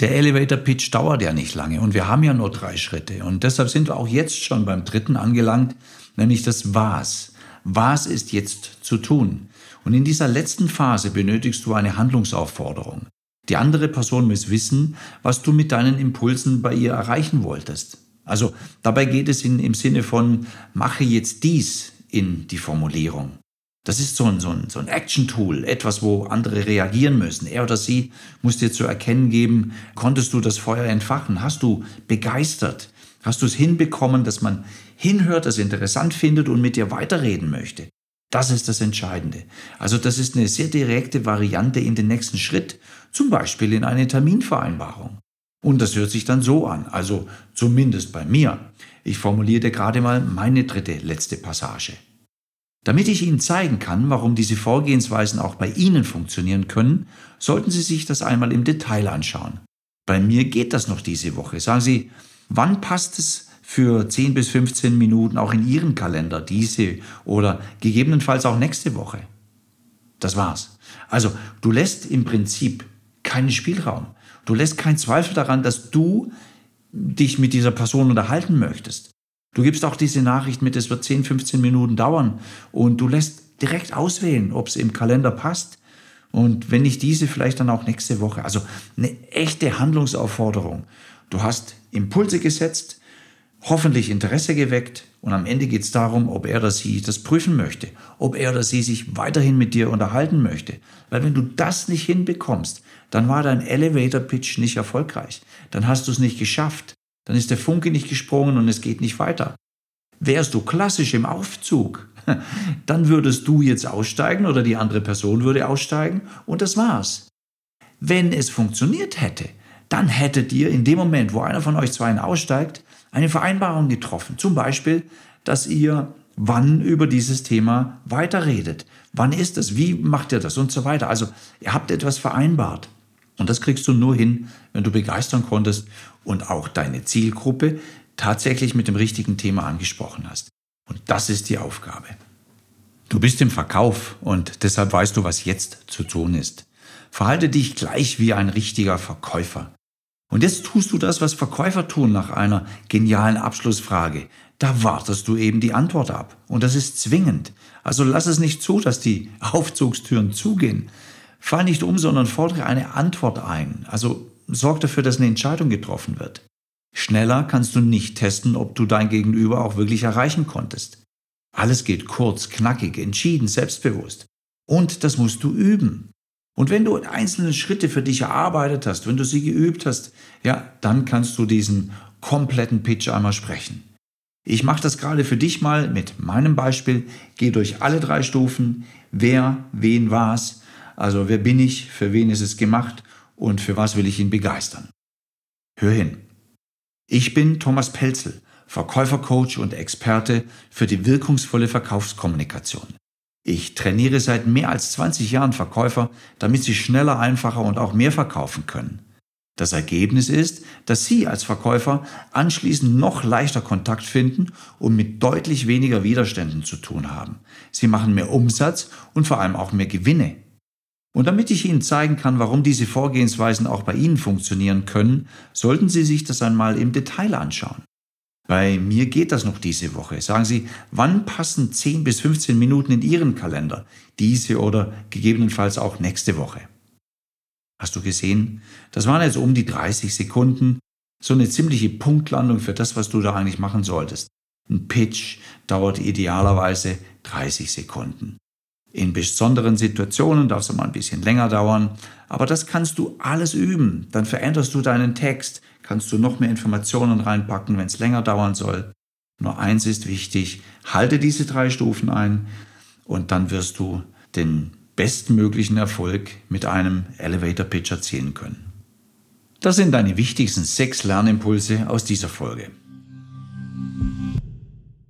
Der 0.00 0.12
Elevator 0.12 0.56
Pitch 0.56 0.90
dauert 0.94 1.20
ja 1.20 1.34
nicht 1.34 1.54
lange 1.54 1.82
und 1.82 1.92
wir 1.92 2.08
haben 2.08 2.24
ja 2.24 2.32
nur 2.32 2.50
drei 2.50 2.78
Schritte 2.78 3.24
und 3.24 3.44
deshalb 3.44 3.68
sind 3.68 3.88
wir 3.88 3.96
auch 3.98 4.08
jetzt 4.08 4.42
schon 4.42 4.64
beim 4.64 4.86
dritten 4.86 5.16
angelangt, 5.18 5.76
nämlich 6.16 6.42
das 6.42 6.72
Was. 6.72 7.31
Was 7.64 8.06
ist 8.06 8.32
jetzt 8.32 8.78
zu 8.82 8.98
tun? 8.98 9.48
Und 9.84 9.94
in 9.94 10.04
dieser 10.04 10.28
letzten 10.28 10.68
Phase 10.68 11.10
benötigst 11.10 11.64
du 11.66 11.74
eine 11.74 11.96
Handlungsaufforderung. 11.96 13.06
Die 13.48 13.56
andere 13.56 13.88
Person 13.88 14.28
muss 14.28 14.50
wissen, 14.50 14.96
was 15.22 15.42
du 15.42 15.52
mit 15.52 15.72
deinen 15.72 15.98
Impulsen 15.98 16.62
bei 16.62 16.74
ihr 16.74 16.92
erreichen 16.92 17.42
wolltest. 17.42 17.98
Also 18.24 18.54
dabei 18.82 19.04
geht 19.04 19.28
es 19.28 19.44
in, 19.44 19.58
im 19.58 19.74
Sinne 19.74 20.02
von, 20.02 20.46
mache 20.74 21.02
jetzt 21.02 21.42
dies 21.42 21.92
in 22.08 22.46
die 22.46 22.58
Formulierung. 22.58 23.32
Das 23.84 23.98
ist 23.98 24.14
so 24.14 24.26
ein, 24.26 24.38
so 24.38 24.50
ein, 24.50 24.70
so 24.70 24.78
ein 24.78 24.86
Action-Tool, 24.86 25.64
etwas, 25.64 26.02
wo 26.02 26.24
andere 26.24 26.66
reagieren 26.66 27.18
müssen. 27.18 27.48
Er 27.48 27.64
oder 27.64 27.76
sie 27.76 28.12
muss 28.40 28.58
dir 28.58 28.70
zu 28.70 28.84
erkennen 28.84 29.30
geben, 29.30 29.72
konntest 29.96 30.32
du 30.32 30.40
das 30.40 30.56
Feuer 30.58 30.84
entfachen? 30.84 31.42
Hast 31.42 31.64
du 31.64 31.84
begeistert? 32.06 32.90
Hast 33.24 33.42
du 33.42 33.46
es 33.46 33.54
hinbekommen, 33.54 34.22
dass 34.22 34.40
man 34.40 34.64
hinhört, 35.02 35.46
das 35.46 35.58
interessant 35.58 36.14
findet 36.14 36.48
und 36.48 36.60
mit 36.60 36.76
dir 36.76 36.92
weiterreden 36.92 37.50
möchte? 37.50 37.88
Das 38.30 38.50
ist 38.50 38.68
das 38.68 38.80
Entscheidende. 38.80 39.42
Also 39.78 39.98
das 39.98 40.18
ist 40.18 40.36
eine 40.36 40.48
sehr 40.48 40.68
direkte 40.68 41.26
Variante 41.26 41.80
in 41.80 41.96
den 41.96 42.06
nächsten 42.06 42.38
Schritt, 42.38 42.78
zum 43.10 43.28
Beispiel 43.28 43.72
in 43.72 43.84
eine 43.84 44.06
Terminvereinbarung. 44.06 45.18
Und 45.64 45.82
das 45.82 45.96
hört 45.96 46.10
sich 46.10 46.24
dann 46.24 46.40
so 46.40 46.66
an, 46.66 46.86
also 46.86 47.28
zumindest 47.52 48.12
bei 48.12 48.24
mir. 48.24 48.58
Ich 49.04 49.18
formulierte 49.18 49.70
gerade 49.70 50.00
mal 50.00 50.20
meine 50.20 50.64
dritte, 50.64 50.96
letzte 50.98 51.36
Passage. 51.36 51.94
Damit 52.84 53.08
ich 53.08 53.22
Ihnen 53.22 53.40
zeigen 53.40 53.80
kann, 53.80 54.08
warum 54.08 54.34
diese 54.34 54.56
Vorgehensweisen 54.56 55.40
auch 55.40 55.56
bei 55.56 55.68
Ihnen 55.70 56.04
funktionieren 56.04 56.68
können, 56.68 57.06
sollten 57.38 57.70
Sie 57.70 57.82
sich 57.82 58.06
das 58.06 58.22
einmal 58.22 58.52
im 58.52 58.64
Detail 58.64 59.08
anschauen. 59.08 59.60
Bei 60.06 60.20
mir 60.20 60.44
geht 60.44 60.72
das 60.72 60.88
noch 60.88 61.00
diese 61.00 61.36
Woche. 61.36 61.60
Sagen 61.60 61.80
Sie, 61.80 62.10
wann 62.48 62.80
passt 62.80 63.18
es 63.18 63.48
für 63.62 64.08
10 64.08 64.34
bis 64.34 64.48
15 64.48 64.98
Minuten 64.98 65.38
auch 65.38 65.54
in 65.54 65.66
Ihren 65.66 65.94
Kalender 65.94 66.40
diese 66.40 66.98
oder 67.24 67.60
gegebenenfalls 67.80 68.44
auch 68.44 68.58
nächste 68.58 68.94
Woche. 68.94 69.20
Das 70.20 70.36
war's. 70.36 70.78
Also 71.08 71.32
du 71.60 71.70
lässt 71.70 72.10
im 72.10 72.24
Prinzip 72.24 72.84
keinen 73.22 73.50
Spielraum. 73.50 74.08
Du 74.44 74.54
lässt 74.54 74.76
keinen 74.76 74.98
Zweifel 74.98 75.34
daran, 75.34 75.62
dass 75.62 75.90
du 75.90 76.32
dich 76.92 77.38
mit 77.38 77.52
dieser 77.52 77.70
Person 77.70 78.10
unterhalten 78.10 78.58
möchtest. 78.58 79.10
Du 79.54 79.62
gibst 79.62 79.84
auch 79.84 79.96
diese 79.96 80.22
Nachricht 80.22 80.62
mit, 80.62 80.76
es 80.76 80.90
wird 80.90 81.04
10, 81.04 81.24
15 81.24 81.60
Minuten 81.60 81.96
dauern 81.96 82.40
und 82.72 83.00
du 83.00 83.08
lässt 83.08 83.62
direkt 83.62 83.94
auswählen, 83.94 84.52
ob 84.52 84.68
es 84.68 84.76
im 84.76 84.92
Kalender 84.92 85.30
passt 85.30 85.78
und 86.32 86.70
wenn 86.70 86.82
nicht 86.82 87.02
diese, 87.02 87.28
vielleicht 87.28 87.60
dann 87.60 87.70
auch 87.70 87.86
nächste 87.86 88.20
Woche. 88.20 88.44
Also 88.44 88.62
eine 88.96 89.10
echte 89.30 89.78
Handlungsaufforderung. 89.78 90.84
Du 91.30 91.42
hast 91.42 91.74
Impulse 91.90 92.40
gesetzt, 92.40 93.00
hoffentlich 93.62 94.10
Interesse 94.10 94.54
geweckt 94.54 95.04
und 95.20 95.32
am 95.32 95.46
Ende 95.46 95.66
geht 95.66 95.82
es 95.82 95.92
darum, 95.92 96.28
ob 96.28 96.46
er 96.46 96.58
oder 96.58 96.70
sie 96.70 97.00
das 97.00 97.20
prüfen 97.20 97.56
möchte, 97.56 97.88
ob 98.18 98.36
er 98.36 98.50
oder 98.50 98.62
sie 98.62 98.82
sich 98.82 99.16
weiterhin 99.16 99.56
mit 99.56 99.74
dir 99.74 99.90
unterhalten 99.90 100.42
möchte. 100.42 100.78
Weil 101.10 101.22
wenn 101.22 101.34
du 101.34 101.42
das 101.42 101.88
nicht 101.88 102.04
hinbekommst, 102.04 102.82
dann 103.10 103.28
war 103.28 103.42
dein 103.42 103.60
Elevator 103.60 104.20
Pitch 104.20 104.58
nicht 104.58 104.76
erfolgreich. 104.76 105.42
Dann 105.70 105.86
hast 105.86 106.08
du 106.08 106.12
es 106.12 106.18
nicht 106.18 106.38
geschafft. 106.38 106.94
Dann 107.24 107.36
ist 107.36 107.50
der 107.50 107.58
Funke 107.58 107.90
nicht 107.90 108.08
gesprungen 108.08 108.56
und 108.56 108.68
es 108.68 108.80
geht 108.80 109.00
nicht 109.00 109.18
weiter. 109.20 109.54
Wärst 110.18 110.54
du 110.54 110.60
klassisch 110.60 111.14
im 111.14 111.26
Aufzug, 111.26 112.08
dann 112.86 113.08
würdest 113.08 113.46
du 113.46 113.62
jetzt 113.62 113.86
aussteigen 113.86 114.46
oder 114.46 114.62
die 114.62 114.76
andere 114.76 115.00
Person 115.00 115.44
würde 115.44 115.68
aussteigen 115.68 116.22
und 116.46 116.62
das 116.62 116.76
war's. 116.76 117.28
Wenn 118.00 118.32
es 118.32 118.50
funktioniert 118.50 119.20
hätte, 119.20 119.48
dann 119.88 120.08
hättet 120.08 120.52
ihr 120.52 120.70
in 120.70 120.84
dem 120.84 120.98
Moment, 120.98 121.32
wo 121.32 121.40
einer 121.40 121.60
von 121.60 121.76
euch 121.76 121.92
zwei 121.92 122.18
aussteigt, 122.18 122.82
eine 123.12 123.28
Vereinbarung 123.28 123.88
getroffen. 123.88 124.38
Zum 124.38 124.56
Beispiel, 124.56 125.04
dass 125.44 125.68
ihr 125.68 126.12
wann 126.36 126.80
über 126.80 127.06
dieses 127.06 127.42
Thema 127.42 128.00
weiterredet. 128.04 128.86
Wann 129.12 129.32
ist 129.32 129.58
es? 129.58 129.76
Wie 129.76 129.94
macht 129.94 130.32
ihr 130.32 130.40
das? 130.40 130.58
Und 130.58 130.72
so 130.72 130.84
weiter. 130.84 131.08
Also 131.08 131.28
ihr 131.60 131.72
habt 131.72 131.90
etwas 131.90 132.18
vereinbart. 132.18 132.88
Und 133.38 133.48
das 133.48 133.60
kriegst 133.60 133.86
du 133.86 133.92
nur 133.92 134.16
hin, 134.16 134.48
wenn 134.72 134.84
du 134.84 134.90
begeistern 134.90 135.44
konntest 135.46 135.86
und 136.24 136.50
auch 136.50 136.68
deine 136.68 137.04
Zielgruppe 137.04 137.78
tatsächlich 138.16 138.74
mit 138.74 138.88
dem 138.88 138.96
richtigen 138.96 139.36
Thema 139.36 139.66
angesprochen 139.66 140.28
hast. 140.28 140.48
Und 140.88 141.00
das 141.06 141.30
ist 141.30 141.48
die 141.48 141.58
Aufgabe. 141.58 142.06
Du 143.08 143.20
bist 143.20 143.40
im 143.42 143.50
Verkauf 143.50 144.16
und 144.20 144.62
deshalb 144.62 144.92
weißt 144.92 145.16
du, 145.16 145.24
was 145.24 145.44
jetzt 145.44 145.84
zu 145.86 146.02
tun 146.02 146.34
ist. 146.34 146.64
Verhalte 147.10 147.50
dich 147.50 147.74
gleich 147.74 148.18
wie 148.18 148.32
ein 148.32 148.48
richtiger 148.48 148.96
Verkäufer. 148.96 149.72
Und 150.32 150.42
jetzt 150.42 150.64
tust 150.64 150.90
du 150.92 150.96
das, 150.96 151.20
was 151.20 151.34
Verkäufer 151.34 151.88
tun 151.88 152.10
nach 152.10 152.30
einer 152.30 152.64
genialen 152.88 153.36
Abschlussfrage. 153.36 154.28
Da 154.58 154.82
wartest 154.82 155.28
du 155.28 155.36
eben 155.36 155.60
die 155.60 155.74
Antwort 155.74 156.10
ab. 156.10 156.38
Und 156.48 156.62
das 156.62 156.74
ist 156.74 156.98
zwingend. 156.98 157.52
Also 157.82 158.02
lass 158.02 158.24
es 158.24 158.38
nicht 158.38 158.62
zu, 158.62 158.80
dass 158.80 158.98
die 158.98 159.28
Aufzugstüren 159.40 160.32
zugehen. 160.32 160.88
Fall 161.38 161.64
nicht 161.64 161.82
um, 161.82 161.98
sondern 161.98 162.26
fordere 162.26 162.64
eine 162.64 162.94
Antwort 162.94 163.40
ein. 163.40 163.84
Also 163.90 164.26
sorg 164.46 164.80
dafür, 164.80 165.02
dass 165.02 165.18
eine 165.18 165.26
Entscheidung 165.26 165.68
getroffen 165.68 166.18
wird. 166.18 166.46
Schneller 166.94 167.42
kannst 167.42 167.76
du 167.76 167.80
nicht 167.80 168.16
testen, 168.16 168.56
ob 168.56 168.74
du 168.74 168.86
dein 168.86 169.10
Gegenüber 169.10 169.62
auch 169.62 169.76
wirklich 169.76 170.04
erreichen 170.04 170.46
konntest. 170.46 171.02
Alles 171.54 171.84
geht 171.84 172.08
kurz, 172.08 172.48
knackig, 172.48 172.96
entschieden, 172.96 173.48
selbstbewusst. 173.48 174.24
Und 174.66 175.04
das 175.04 175.18
musst 175.18 175.44
du 175.44 175.52
üben. 175.52 176.10
Und 176.54 176.70
wenn 176.70 176.84
du 176.84 177.00
einzelne 177.02 177.52
Schritte 177.52 177.88
für 177.88 178.02
dich 178.02 178.22
erarbeitet 178.22 178.86
hast, 178.86 179.06
wenn 179.06 179.16
du 179.16 179.24
sie 179.24 179.42
geübt 179.42 179.86
hast, 179.86 180.12
ja, 180.42 180.72
dann 180.80 181.04
kannst 181.04 181.38
du 181.38 181.46
diesen 181.46 181.92
kompletten 182.20 182.82
Pitch 182.82 183.08
einmal 183.08 183.32
sprechen. 183.32 183.84
Ich 184.44 184.64
mache 184.64 184.82
das 184.82 184.98
gerade 184.98 185.24
für 185.24 185.36
dich 185.36 185.62
mal 185.62 185.88
mit 185.88 186.18
meinem 186.18 186.56
Beispiel. 186.56 187.04
Geh 187.36 187.50
durch 187.50 187.80
alle 187.80 188.00
drei 188.00 188.22
Stufen. 188.22 188.84
Wer, 189.12 189.64
wen, 189.72 190.10
was. 190.10 190.62
Also 190.96 191.28
wer 191.28 191.38
bin 191.38 191.58
ich, 191.58 191.90
für 191.90 192.12
wen 192.12 192.30
ist 192.30 192.40
es 192.40 192.56
gemacht 192.56 193.02
und 193.36 193.60
für 193.60 193.76
was 193.76 193.96
will 193.96 194.06
ich 194.06 194.18
ihn 194.18 194.30
begeistern. 194.30 194.88
Hör 195.78 195.92
hin. 195.92 196.18
Ich 197.08 197.34
bin 197.34 197.60
Thomas 197.60 197.92
Pelzel, 197.92 198.40
Verkäufercoach 198.66 199.58
und 199.58 199.74
Experte 199.74 200.44
für 200.70 200.86
die 200.86 201.06
wirkungsvolle 201.06 201.68
Verkaufskommunikation. 201.68 202.86
Ich 203.44 203.74
trainiere 203.74 204.20
seit 204.20 204.46
mehr 204.46 204.68
als 204.68 204.92
20 204.92 205.30
Jahren 205.32 205.52
Verkäufer, 205.52 206.10
damit 206.38 206.62
sie 206.62 206.74
schneller, 206.74 207.18
einfacher 207.18 207.62
und 207.62 207.78
auch 207.78 207.92
mehr 207.92 208.12
verkaufen 208.12 208.66
können. 208.66 209.00
Das 209.56 209.72
Ergebnis 209.72 210.30
ist, 210.30 210.64
dass 210.86 211.04
Sie 211.04 211.26
als 211.26 211.44
Verkäufer 211.44 212.06
anschließend 212.32 212.96
noch 212.96 213.22
leichter 213.22 213.60
Kontakt 213.60 214.02
finden 214.02 214.52
und 214.78 214.96
mit 214.96 215.22
deutlich 215.22 215.66
weniger 215.66 216.02
Widerständen 216.02 216.64
zu 216.64 216.76
tun 216.76 217.10
haben. 217.10 217.36
Sie 217.70 217.86
machen 217.86 218.14
mehr 218.14 218.30
Umsatz 218.30 218.90
und 219.12 219.26
vor 219.26 219.40
allem 219.40 219.54
auch 219.54 219.72
mehr 219.72 219.86
Gewinne. 219.86 220.36
Und 221.14 221.26
damit 221.26 221.50
ich 221.50 221.66
Ihnen 221.66 221.82
zeigen 221.82 222.16
kann, 222.16 222.38
warum 222.38 222.62
diese 222.62 222.86
Vorgehensweisen 222.86 223.66
auch 223.66 223.82
bei 223.82 223.92
Ihnen 223.92 224.16
funktionieren 224.16 224.86
können, 224.86 225.28
sollten 225.52 225.90
Sie 225.90 226.04
sich 226.04 226.24
das 226.24 226.40
einmal 226.40 226.78
im 226.78 226.92
Detail 226.92 227.34
anschauen. 227.34 227.82
Bei 228.48 228.78
mir 228.78 229.06
geht 229.06 229.32
das 229.32 229.44
noch 229.44 229.58
diese 229.58 229.94
Woche. 229.94 230.20
Sagen 230.20 230.44
Sie, 230.44 230.68
wann 230.90 231.24
passen 231.24 231.72
10 231.72 232.04
bis 232.04 232.20
15 232.20 232.58
Minuten 232.58 232.92
in 232.92 233.02
Ihren 233.02 233.34
Kalender? 233.34 233.86
Diese 234.18 234.60
oder 234.60 234.92
gegebenenfalls 235.10 235.78
auch 235.78 236.00
nächste 236.00 236.36
Woche. 236.36 236.60
Hast 237.80 237.96
du 237.96 238.02
gesehen? 238.02 238.62
Das 238.90 239.06
waren 239.06 239.22
jetzt 239.22 239.36
um 239.36 239.54
die 239.54 239.66
30 239.66 240.14
Sekunden. 240.14 240.78
So 241.22 241.34
eine 241.34 241.48
ziemliche 241.48 241.88
Punktlandung 241.88 242.58
für 242.58 242.74
das, 242.74 242.96
was 242.96 243.08
du 243.08 243.20
da 243.20 243.34
eigentlich 243.34 243.58
machen 243.58 243.84
solltest. 243.84 244.28
Ein 244.68 244.88
Pitch 244.88 245.38
dauert 245.66 245.98
idealerweise 245.98 246.98
30 247.24 247.70
Sekunden. 247.70 248.38
In 248.92 249.12
besonderen 249.12 249.76
Situationen 249.76 250.48
darf 250.48 250.60
es 250.60 250.72
mal 250.72 250.84
ein 250.84 250.92
bisschen 250.92 251.22
länger 251.22 251.48
dauern, 251.48 251.96
aber 252.28 252.46
das 252.46 252.66
kannst 252.66 252.98
du 252.98 253.16
alles 253.18 253.54
üben. 253.54 254.06
Dann 254.10 254.26
veränderst 254.26 254.74
du 254.74 254.82
deinen 254.82 255.14
Text, 255.14 255.62
kannst 255.82 256.10
du 256.12 256.18
noch 256.18 256.40
mehr 256.40 256.50
Informationen 256.50 257.20
reinpacken, 257.20 257.76
wenn 257.76 257.86
es 257.86 257.98
länger 257.98 258.22
dauern 258.22 258.54
soll. 258.54 258.92
Nur 259.40 259.58
eins 259.58 259.86
ist 259.86 260.06
wichtig, 260.06 260.62
halte 260.84 261.18
diese 261.18 261.46
drei 261.46 261.70
Stufen 261.70 262.08
ein 262.08 262.46
und 263.04 263.30
dann 263.30 263.50
wirst 263.50 263.78
du 263.78 264.02
den 264.36 264.72
bestmöglichen 264.96 265.76
Erfolg 265.76 266.30
mit 266.48 266.64
einem 266.64 267.04
Elevator 267.18 267.66
Pitch 267.66 267.90
erzielen 267.90 268.34
können. 268.34 268.72
Das 269.60 269.76
sind 269.76 269.92
deine 269.92 270.16
wichtigsten 270.16 270.64
sechs 270.64 271.04
Lernimpulse 271.04 271.88
aus 271.88 272.04
dieser 272.04 272.28
Folge. 272.28 272.70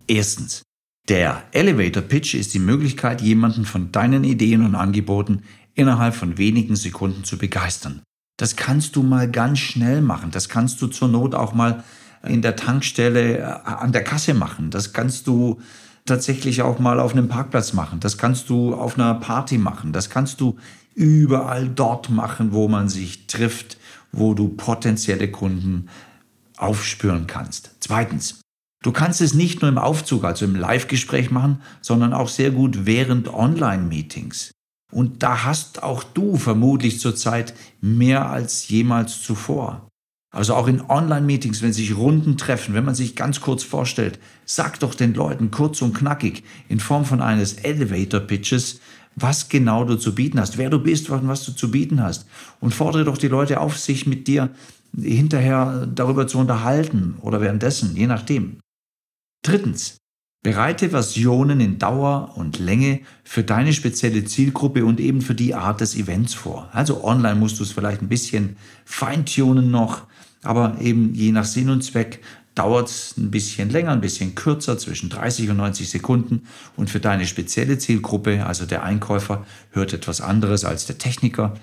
Erstens. 0.06 0.62
Der 1.08 1.42
Elevator 1.52 2.02
Pitch 2.02 2.34
ist 2.34 2.54
die 2.54 2.60
Möglichkeit, 2.60 3.20
jemanden 3.20 3.64
von 3.64 3.90
deinen 3.90 4.24
Ideen 4.24 4.64
und 4.64 4.76
Angeboten 4.76 5.42
innerhalb 5.74 6.14
von 6.14 6.38
wenigen 6.38 6.76
Sekunden 6.76 7.24
zu 7.24 7.38
begeistern. 7.38 8.02
Das 8.36 8.56
kannst 8.56 8.96
du 8.96 9.02
mal 9.02 9.30
ganz 9.30 9.58
schnell 9.58 10.00
machen. 10.00 10.30
Das 10.30 10.48
kannst 10.48 10.80
du 10.82 10.86
zur 10.86 11.08
Not 11.08 11.34
auch 11.34 11.54
mal 11.54 11.84
in 12.26 12.42
der 12.42 12.56
Tankstelle 12.56 13.38
äh, 13.38 13.42
an 13.42 13.92
der 13.92 14.04
Kasse 14.04 14.34
machen. 14.34 14.70
Das 14.70 14.92
kannst 14.92 15.26
du 15.26 15.60
tatsächlich 16.04 16.62
auch 16.62 16.78
mal 16.78 17.00
auf 17.00 17.12
einem 17.12 17.28
Parkplatz 17.28 17.72
machen. 17.72 18.00
Das 18.00 18.18
kannst 18.18 18.48
du 18.48 18.74
auf 18.74 18.98
einer 18.98 19.14
Party 19.14 19.58
machen. 19.58 19.92
Das 19.92 20.10
kannst 20.10 20.40
du 20.40 20.56
überall 20.94 21.68
dort 21.68 22.10
machen, 22.10 22.52
wo 22.52 22.68
man 22.68 22.88
sich 22.88 23.26
trifft, 23.26 23.76
wo 24.10 24.34
du 24.34 24.48
potenzielle 24.48 25.30
Kunden 25.30 25.88
aufspüren 26.56 27.26
kannst. 27.26 27.70
Zweitens, 27.80 28.42
Du 28.82 28.90
kannst 28.90 29.20
es 29.20 29.32
nicht 29.32 29.62
nur 29.62 29.68
im 29.68 29.78
Aufzug, 29.78 30.24
also 30.24 30.44
im 30.44 30.56
Live-Gespräch 30.56 31.30
machen, 31.30 31.62
sondern 31.80 32.12
auch 32.12 32.28
sehr 32.28 32.50
gut 32.50 32.84
während 32.84 33.32
Online-Meetings. 33.32 34.50
Und 34.92 35.22
da 35.22 35.44
hast 35.44 35.82
auch 35.82 36.04
du 36.04 36.36
vermutlich 36.36 37.00
zurzeit 37.00 37.54
mehr 37.80 38.28
als 38.28 38.68
jemals 38.68 39.22
zuvor. 39.22 39.88
Also 40.34 40.54
auch 40.54 40.66
in 40.66 40.82
Online-Meetings, 40.82 41.62
wenn 41.62 41.72
sich 41.72 41.96
Runden 41.96 42.36
treffen, 42.36 42.74
wenn 42.74 42.84
man 42.84 42.94
sich 42.94 43.16
ganz 43.16 43.40
kurz 43.40 43.64
vorstellt, 43.64 44.18
sag 44.44 44.78
doch 44.80 44.94
den 44.94 45.14
Leuten 45.14 45.50
kurz 45.50 45.82
und 45.82 45.94
knackig 45.94 46.44
in 46.68 46.78
Form 46.78 47.04
von 47.04 47.20
eines 47.20 47.54
Elevator-Pitches, 47.54 48.80
was 49.16 49.48
genau 49.48 49.84
du 49.84 49.96
zu 49.96 50.14
bieten 50.14 50.40
hast, 50.40 50.56
wer 50.56 50.70
du 50.70 50.78
bist 50.78 51.10
und 51.10 51.28
was 51.28 51.44
du 51.44 51.52
zu 51.52 51.70
bieten 51.70 52.02
hast. 52.02 52.26
Und 52.60 52.74
fordere 52.74 53.04
doch 53.04 53.18
die 53.18 53.28
Leute 53.28 53.60
auf, 53.60 53.78
sich 53.78 54.06
mit 54.06 54.26
dir 54.26 54.50
hinterher 54.96 55.86
darüber 55.86 56.26
zu 56.26 56.38
unterhalten 56.38 57.16
oder 57.20 57.40
währenddessen, 57.40 57.96
je 57.96 58.06
nachdem. 58.06 58.58
Drittens, 59.42 59.96
bereite 60.42 60.90
Versionen 60.90 61.60
in 61.60 61.78
Dauer 61.78 62.32
und 62.36 62.58
Länge 62.58 63.00
für 63.22 63.44
deine 63.44 63.72
spezielle 63.72 64.24
Zielgruppe 64.24 64.84
und 64.84 64.98
eben 64.98 65.20
für 65.20 65.34
die 65.34 65.54
Art 65.54 65.80
des 65.80 65.94
Events 65.94 66.34
vor. 66.34 66.68
Also 66.72 67.04
online 67.04 67.36
musst 67.36 67.60
du 67.60 67.62
es 67.62 67.72
vielleicht 67.72 68.02
ein 68.02 68.08
bisschen 68.08 68.56
feintunen 68.84 69.70
noch, 69.70 70.02
aber 70.42 70.76
eben 70.80 71.14
je 71.14 71.30
nach 71.30 71.44
Sinn 71.44 71.70
und 71.70 71.82
Zweck 71.82 72.20
dauert 72.54 72.88
es 72.88 73.16
ein 73.16 73.30
bisschen 73.30 73.70
länger, 73.70 73.92
ein 73.92 74.00
bisschen 74.00 74.34
kürzer, 74.34 74.76
zwischen 74.76 75.08
30 75.08 75.50
und 75.50 75.56
90 75.58 75.88
Sekunden. 75.88 76.42
Und 76.76 76.90
für 76.90 77.00
deine 77.00 77.26
spezielle 77.26 77.78
Zielgruppe, 77.78 78.44
also 78.44 78.66
der 78.66 78.82
Einkäufer, 78.82 79.46
hört 79.70 79.92
etwas 79.92 80.20
anderes 80.20 80.64
als 80.64 80.86
der 80.86 80.98
Techniker. 80.98 81.54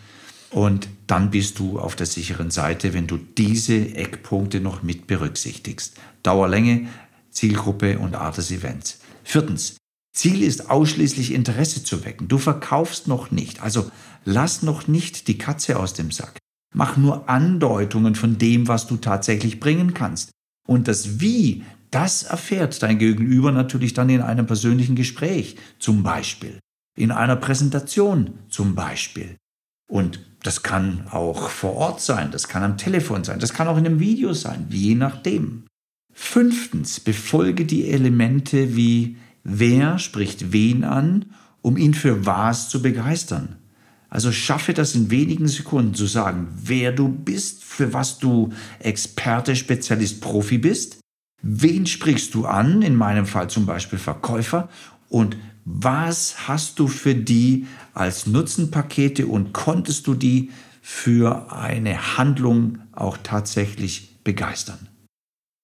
Und 0.49 0.87
dann 1.05 1.29
bist 1.29 1.59
du 1.59 1.77
auf 1.77 1.95
der 1.95 2.07
sicheren 2.07 2.49
Seite, 2.49 2.93
wenn 2.95 3.05
du 3.05 3.17
diese 3.17 3.95
Eckpunkte 3.95 4.61
noch 4.61 4.81
mit 4.81 5.05
berücksichtigst. 5.05 5.95
Dauerlänge 6.23 6.87
Zielgruppe 7.39 7.99
und 7.99 8.15
Art 8.15 8.35
des 8.35 8.51
Events. 8.51 8.99
Viertens, 9.23 9.77
Ziel 10.13 10.43
ist 10.43 10.69
ausschließlich 10.69 11.33
Interesse 11.33 11.85
zu 11.85 12.03
wecken. 12.03 12.27
Du 12.27 12.37
verkaufst 12.37 13.07
noch 13.07 13.31
nicht, 13.31 13.63
also 13.63 13.89
lass 14.25 14.61
noch 14.61 14.89
nicht 14.89 15.29
die 15.29 15.37
Katze 15.37 15.79
aus 15.79 15.93
dem 15.93 16.11
Sack. 16.11 16.37
Mach 16.75 16.97
nur 16.97 17.29
Andeutungen 17.29 18.15
von 18.15 18.37
dem, 18.37 18.67
was 18.67 18.87
du 18.87 18.97
tatsächlich 18.97 19.61
bringen 19.61 19.93
kannst. 19.93 20.31
Und 20.67 20.89
das 20.89 21.21
Wie, 21.21 21.63
das 21.91 22.23
erfährt 22.23 22.83
dein 22.83 22.99
Gegenüber 22.99 23.53
natürlich 23.53 23.93
dann 23.93 24.09
in 24.09 24.21
einem 24.21 24.45
persönlichen 24.45 24.97
Gespräch, 24.97 25.55
zum 25.79 26.03
Beispiel. 26.03 26.59
In 26.97 27.11
einer 27.11 27.37
Präsentation, 27.37 28.33
zum 28.49 28.75
Beispiel. 28.75 29.37
Und 29.89 30.19
das 30.43 30.61
kann 30.61 31.07
auch 31.09 31.49
vor 31.49 31.75
Ort 31.75 32.01
sein, 32.01 32.31
das 32.31 32.49
kann 32.49 32.63
am 32.63 32.77
Telefon 32.77 33.23
sein, 33.23 33.39
das 33.39 33.53
kann 33.53 33.69
auch 33.69 33.77
in 33.77 33.85
einem 33.85 34.01
Video 34.01 34.33
sein, 34.33 34.67
je 34.69 34.95
nachdem. 34.95 35.68
Fünftens, 36.21 36.99
befolge 36.99 37.65
die 37.65 37.89
Elemente 37.89 38.75
wie 38.75 39.15
wer 39.43 39.97
spricht 39.97 40.51
wen 40.51 40.83
an, 40.83 41.25
um 41.63 41.75
ihn 41.75 41.95
für 41.95 42.25
was 42.25 42.69
zu 42.69 42.83
begeistern. 42.83 43.55
Also 44.09 44.31
schaffe 44.31 44.73
das 44.73 44.93
in 44.93 45.09
wenigen 45.09 45.47
Sekunden 45.47 45.95
zu 45.95 46.05
sagen, 46.05 46.49
wer 46.61 46.91
du 46.91 47.07
bist, 47.07 47.63
für 47.63 47.93
was 47.93 48.19
du 48.19 48.51
Experte, 48.79 49.55
Spezialist, 49.55 50.21
Profi 50.21 50.59
bist, 50.59 50.99
wen 51.41 51.87
sprichst 51.87 52.35
du 52.35 52.45
an, 52.45 52.83
in 52.83 52.95
meinem 52.95 53.25
Fall 53.25 53.49
zum 53.49 53.65
Beispiel 53.65 53.97
Verkäufer, 53.97 54.69
und 55.07 55.37
was 55.65 56.47
hast 56.47 56.77
du 56.77 56.87
für 56.87 57.15
die 57.15 57.65
als 57.95 58.27
Nutzenpakete 58.27 59.25
und 59.25 59.53
konntest 59.53 60.05
du 60.05 60.13
die 60.13 60.51
für 60.81 61.51
eine 61.51 62.17
Handlung 62.17 62.79
auch 62.91 63.17
tatsächlich 63.23 64.17
begeistern. 64.23 64.89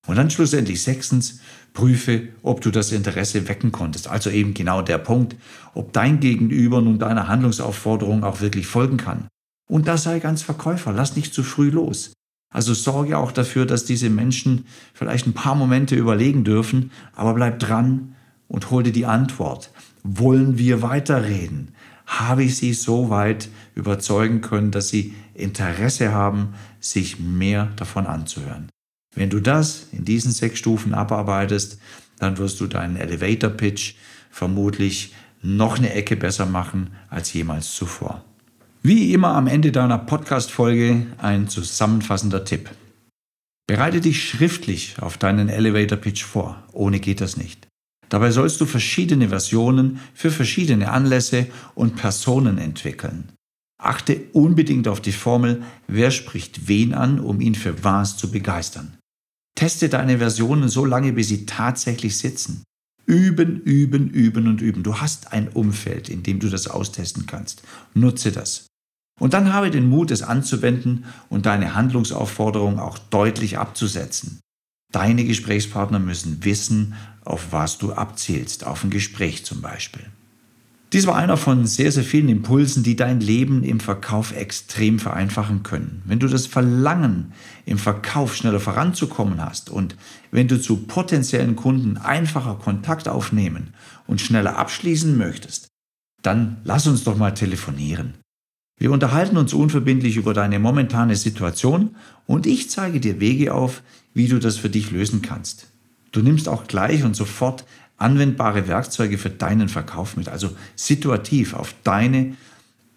Und 0.08 0.18
dann 0.18 0.30
schlussendlich 0.30 0.82
sechstens, 0.84 1.40
prüfe, 1.74 2.30
ob 2.42 2.62
du 2.62 2.72
das 2.72 2.92
Interesse 2.92 3.48
wecken 3.48 3.72
konntest. 3.72 4.08
Also 4.08 4.30
eben 4.30 4.54
genau 4.54 4.82
der 4.82 4.98
Punkt, 4.98 5.36
ob 5.74 5.94
dein 5.94 6.20
Gegenüber 6.20 6.82
nun 6.82 7.00
deiner 7.00 7.28
Handlungsaufforderung 7.28 8.24
auch 8.24 8.42
wirklich 8.42 8.68
folgen 8.68 8.98
kann. 8.98 9.28
Und 9.68 9.88
da 9.88 9.98
sei 9.98 10.20
ganz 10.20 10.42
Verkäufer, 10.42 10.94
lass 10.94 11.16
nicht 11.16 11.34
zu 11.34 11.44
früh 11.44 11.70
los. 11.70 12.14
Also 12.54 12.74
sorge 12.74 13.18
auch 13.18 13.32
dafür, 13.32 13.66
dass 13.66 13.84
diese 13.84 14.10
Menschen 14.10 14.66
vielleicht 14.94 15.28
ein 15.28 15.34
paar 15.34 15.56
Momente 15.56 15.96
überlegen 15.96 16.44
dürfen, 16.44 16.92
aber 17.14 17.34
bleib 17.34 17.60
dran 17.60 18.16
und 18.48 18.72
hol 18.72 18.84
dir 18.84 18.94
die 18.94 19.06
Antwort. 19.06 19.72
Wollen 20.04 20.58
wir 20.58 20.82
weiterreden? 20.82 21.72
Habe 22.06 22.44
ich 22.44 22.56
sie 22.58 22.74
so 22.74 23.10
weit 23.10 23.50
überzeugen 23.74 24.42
können, 24.42 24.72
dass 24.72 24.90
sie 24.90 25.16
Interesse 25.34 26.14
haben, 26.14 26.54
sich 26.80 27.20
mehr 27.20 27.70
davon 27.76 28.06
anzuhören? 28.06 28.70
Wenn 29.16 29.30
du 29.30 29.40
das 29.40 29.88
in 29.92 30.06
diesen 30.06 30.32
sechs 30.32 30.60
Stufen 30.60 30.94
abarbeitest, 30.94 31.80
dann 32.20 32.38
wirst 32.38 32.60
du 32.60 32.68
deinen 32.68 32.98
Elevator 32.98 33.50
Pitch 33.50 33.96
vermutlich 34.30 35.14
noch 35.42 35.78
eine 35.78 35.94
Ecke 35.94 36.16
besser 36.16 36.46
machen 36.46 36.92
als 37.10 37.32
jemals 37.34 37.74
zuvor. 37.74 38.24
Wie 38.84 39.14
immer 39.14 39.30
am 39.30 39.48
Ende 39.48 39.72
deiner 39.72 39.98
Podcast-Folge 39.98 41.08
ein 41.18 41.48
zusammenfassender 41.48 42.44
Tipp. 42.46 42.70
Bereite 43.68 44.00
dich 44.00 44.30
schriftlich 44.30 44.98
auf 45.02 45.18
deinen 45.18 45.50
Elevator 45.50 45.98
Pitch 45.98 46.24
vor. 46.24 46.64
Ohne 46.72 47.00
geht 47.00 47.22
das 47.22 47.38
nicht. 47.38 47.68
Dabei 48.10 48.32
sollst 48.32 48.62
du 48.62 48.66
verschiedene 48.66 49.30
Versionen 49.30 50.00
für 50.14 50.30
verschiedene 50.30 50.92
Anlässe 50.92 51.48
und 51.74 51.96
Personen 51.96 52.60
entwickeln. 52.60 53.30
Achte 53.82 54.22
unbedingt 54.34 54.88
auf 54.88 55.02
die 55.02 55.12
Formel, 55.12 55.64
wer 55.88 56.12
spricht 56.12 56.68
wen 56.68 56.94
an, 56.94 57.20
um 57.20 57.42
ihn 57.42 57.56
für 57.56 57.84
was 57.84 58.18
zu 58.18 58.32
begeistern. 58.32 58.98
Teste 59.56 59.90
deine 59.90 60.18
Versionen 60.18 60.70
so 60.70 60.86
lange, 60.86 61.14
bis 61.14 61.30
sie 61.30 61.46
tatsächlich 61.46 62.18
sitzen. 62.18 62.64
Üben, 63.06 63.62
üben, 63.62 64.10
üben 64.10 64.48
und 64.48 64.62
üben. 64.62 64.84
Du 64.84 65.00
hast 65.00 65.32
ein 65.32 65.48
Umfeld, 65.48 66.10
in 66.10 66.24
dem 66.24 66.40
du 66.40 66.50
das 66.50 66.68
austesten 66.68 67.26
kannst. 67.26 67.64
Nutze 67.94 68.32
das. 68.32 68.68
Und 69.20 69.34
dann 69.34 69.54
habe 69.54 69.72
den 69.72 69.88
Mut, 69.88 70.12
es 70.12 70.24
anzuwenden 70.24 71.06
und 71.30 71.46
deine 71.46 71.76
Handlungsaufforderung 71.76 72.80
auch 72.80 72.98
deutlich 72.98 73.58
abzusetzen. 73.58 74.40
Deine 74.92 75.24
Gesprächspartner 75.24 76.00
müssen 76.00 76.44
wissen, 76.44 76.96
auf 77.24 77.52
was 77.52 77.78
du 77.78 77.94
abzielst, 77.94 78.66
auf 78.66 78.84
ein 78.84 78.90
Gespräch 78.90 79.46
zum 79.46 79.62
Beispiel. 79.62 80.06
Dies 80.96 81.08
war 81.08 81.18
einer 81.18 81.36
von 81.36 81.68
sehr, 81.68 81.92
sehr 81.92 82.06
vielen 82.06 82.30
Impulsen, 82.30 82.82
die 82.82 82.96
dein 82.96 83.20
Leben 83.20 83.64
im 83.66 83.82
Verkauf 83.82 84.34
extrem 84.34 84.98
vereinfachen 84.98 85.62
können. 85.62 86.02
Wenn 86.06 86.20
du 86.20 86.28
das 86.30 86.48
Verlangen, 86.48 87.34
im 87.66 87.78
Verkauf 87.78 88.34
schneller 88.34 88.62
voranzukommen 88.62 89.44
hast 89.44 89.70
und 89.70 89.98
wenn 90.32 90.48
du 90.48 90.58
zu 90.58 90.78
potenziellen 90.78 91.58
Kunden 91.58 91.98
einfacher 91.98 92.56
Kontakt 92.56 93.10
aufnehmen 93.10 93.74
und 94.08 94.22
schneller 94.22 94.58
abschließen 94.58 95.18
möchtest, 95.18 95.68
dann 96.22 96.62
lass 96.64 96.88
uns 96.88 97.04
doch 97.04 97.18
mal 97.18 97.34
telefonieren. 97.34 98.14
Wir 98.80 98.94
unterhalten 98.94 99.36
uns 99.36 99.54
unverbindlich 99.54 100.16
über 100.16 100.34
deine 100.34 100.60
momentane 100.60 101.18
Situation 101.18 101.98
und 102.26 102.46
ich 102.46 102.70
zeige 102.70 103.02
dir 103.02 103.20
Wege 103.20 103.54
auf, 103.54 103.84
wie 104.14 104.30
du 104.30 104.40
das 104.40 104.56
für 104.56 104.70
dich 104.70 104.92
lösen 104.92 105.22
kannst. 105.22 105.68
Du 106.14 106.22
nimmst 106.22 106.48
auch 106.48 106.68
gleich 106.68 107.04
und 107.04 107.18
sofort 107.18 107.66
anwendbare 107.98 108.68
Werkzeuge 108.68 109.18
für 109.18 109.30
deinen 109.30 109.70
Verkauf 109.70 110.18
mit, 110.18 110.28
also 110.30 110.50
situativ 110.76 111.54
auf 111.54 111.74
deine 111.84 112.36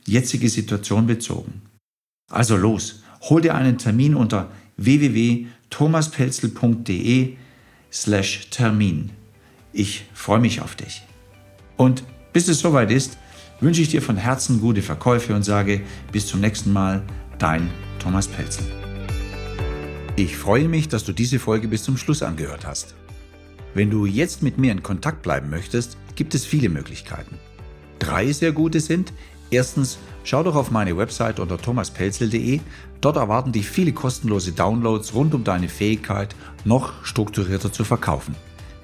jetzige 0.04 0.48
Situation 0.48 1.06
bezogen. 1.06 1.62
Also 2.30 2.56
los, 2.56 3.02
hol 3.22 3.40
dir 3.40 3.54
einen 3.54 3.78
Termin 3.78 4.14
unter 4.14 4.50
www.thomaspelzel.de 4.76 7.36
slash 7.92 8.48
Termin. 8.50 9.10
Ich 9.72 10.04
freue 10.12 10.40
mich 10.40 10.60
auf 10.60 10.74
dich. 10.74 11.02
Und 11.76 12.02
bis 12.32 12.48
es 12.48 12.58
soweit 12.60 12.90
ist, 12.90 13.18
wünsche 13.60 13.82
ich 13.82 13.88
dir 13.88 14.02
von 14.02 14.16
Herzen 14.16 14.60
gute 14.60 14.82
Verkäufe 14.82 15.34
und 15.34 15.42
sage 15.42 15.82
bis 16.12 16.26
zum 16.26 16.40
nächsten 16.40 16.72
Mal, 16.72 17.02
dein 17.38 17.70
Thomas 17.98 18.28
Pelzel. 18.28 18.64
Ich 20.16 20.36
freue 20.36 20.68
mich, 20.68 20.88
dass 20.88 21.04
du 21.04 21.12
diese 21.12 21.38
Folge 21.38 21.68
bis 21.68 21.84
zum 21.84 21.96
Schluss 21.96 22.22
angehört 22.22 22.66
hast. 22.66 22.94
Wenn 23.74 23.90
du 23.90 24.06
jetzt 24.06 24.42
mit 24.42 24.58
mir 24.58 24.72
in 24.72 24.82
Kontakt 24.82 25.22
bleiben 25.22 25.50
möchtest, 25.50 25.96
gibt 26.16 26.34
es 26.34 26.44
viele 26.44 26.68
Möglichkeiten. 26.68 27.38
Drei 27.98 28.32
sehr 28.32 28.52
gute 28.52 28.80
sind, 28.80 29.12
erstens, 29.50 29.98
schau 30.24 30.42
doch 30.42 30.56
auf 30.56 30.70
meine 30.70 30.96
Website 30.96 31.40
unter 31.40 31.58
thomaspelzel.de, 31.58 32.60
dort 33.00 33.16
erwarten 33.16 33.52
dich 33.52 33.68
viele 33.68 33.92
kostenlose 33.92 34.52
Downloads 34.52 35.14
rund 35.14 35.34
um 35.34 35.44
deine 35.44 35.68
Fähigkeit, 35.68 36.34
noch 36.64 37.04
strukturierter 37.04 37.72
zu 37.72 37.84
verkaufen. 37.84 38.34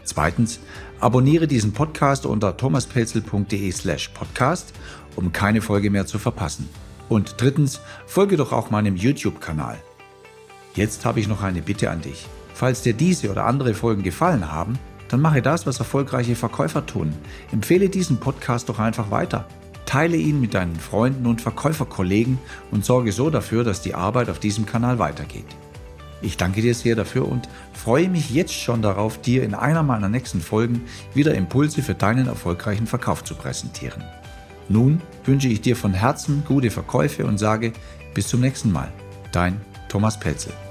Zweitens, 0.05 0.61
abonniere 1.01 1.47
diesen 1.47 1.73
Podcast 1.73 2.27
unter 2.27 2.57
thomaspelzel.de 2.57 3.73
slash 3.73 4.09
podcast, 4.09 4.75
um 5.17 5.33
keine 5.33 5.63
Folge 5.63 5.91
mehr 5.91 6.07
zu 6.07 6.19
verpassen. 6.19 6.69
Und 7.09 7.37
drittens, 7.39 7.81
folge 8.07 8.37
doch 8.37 8.53
auch 8.53 8.71
meinem 8.71 8.97
YouTube-Kanal. 8.97 9.79
Jetzt 10.75 11.05
habe 11.05 11.21
ich 11.21 11.29
noch 11.29 11.43
eine 11.43 11.63
Bitte 11.63 11.91
an 11.91 12.01
dich. 12.03 12.27
Falls 12.55 12.83
dir 12.83 12.95
diese 12.95 13.31
oder 13.31 13.45
andere 13.45 13.75
Folgen 13.75 14.03
gefallen 14.03 14.51
haben, 14.51 14.79
dann 15.09 15.21
mache 15.21 15.43
das, 15.43 15.67
was 15.67 15.81
erfolgreiche 15.81 16.37
Verkäufer 16.37 16.87
tun. 16.87 17.13
Empfehle 17.53 17.89
diesen 17.89 18.19
Podcast 18.19 18.69
doch 18.69 18.79
einfach 18.79 19.11
weiter. 19.11 19.47
Teile 19.85 20.17
ihn 20.17 20.41
mit 20.41 20.55
deinen 20.55 20.77
Freunden 20.77 21.27
und 21.27 21.43
Verkäuferkollegen 21.43 22.39
und 22.71 22.85
sorge 22.85 23.13
so 23.13 23.29
dafür, 23.29 23.65
dass 23.65 23.83
die 23.83 23.95
Arbeit 23.95 24.31
auf 24.31 24.39
diesem 24.39 24.67
Kanal 24.67 24.99
weitergeht. 24.99 25.45
Ich 26.23 26.39
danke 26.39 26.63
dir 26.63 26.75
sehr 26.75 26.97
dafür 26.97 27.29
und 27.29 27.49
freue 27.75 28.09
mich 28.09 28.31
jetzt 28.31 28.55
schon 28.55 28.81
darauf, 28.81 29.21
dir 29.21 29.43
in 29.43 29.55
einer 29.55 29.83
meiner 29.83 30.09
nächsten 30.09 30.41
Folgen 30.41 30.83
wieder 31.13 31.35
Impulse 31.35 31.83
für 31.83 31.95
deinen 31.95 32.29
erfolgreichen 32.29 32.87
Verkauf 32.87 33.25
zu 33.25 33.35
präsentieren. 33.35 34.03
Nun 34.69 35.03
wünsche 35.25 35.49
ich 35.49 35.61
dir 35.61 35.77
von 35.77 35.93
Herzen 35.93 36.43
gute 36.47 36.71
Verkäufe 36.71 37.27
und 37.27 37.37
sage 37.37 37.73
bis 38.15 38.29
zum 38.29 38.41
nächsten 38.41 38.73
Mal. 38.73 38.91
Dein 39.33 39.61
Thomas 39.89 40.19
Pelzel. 40.19 40.64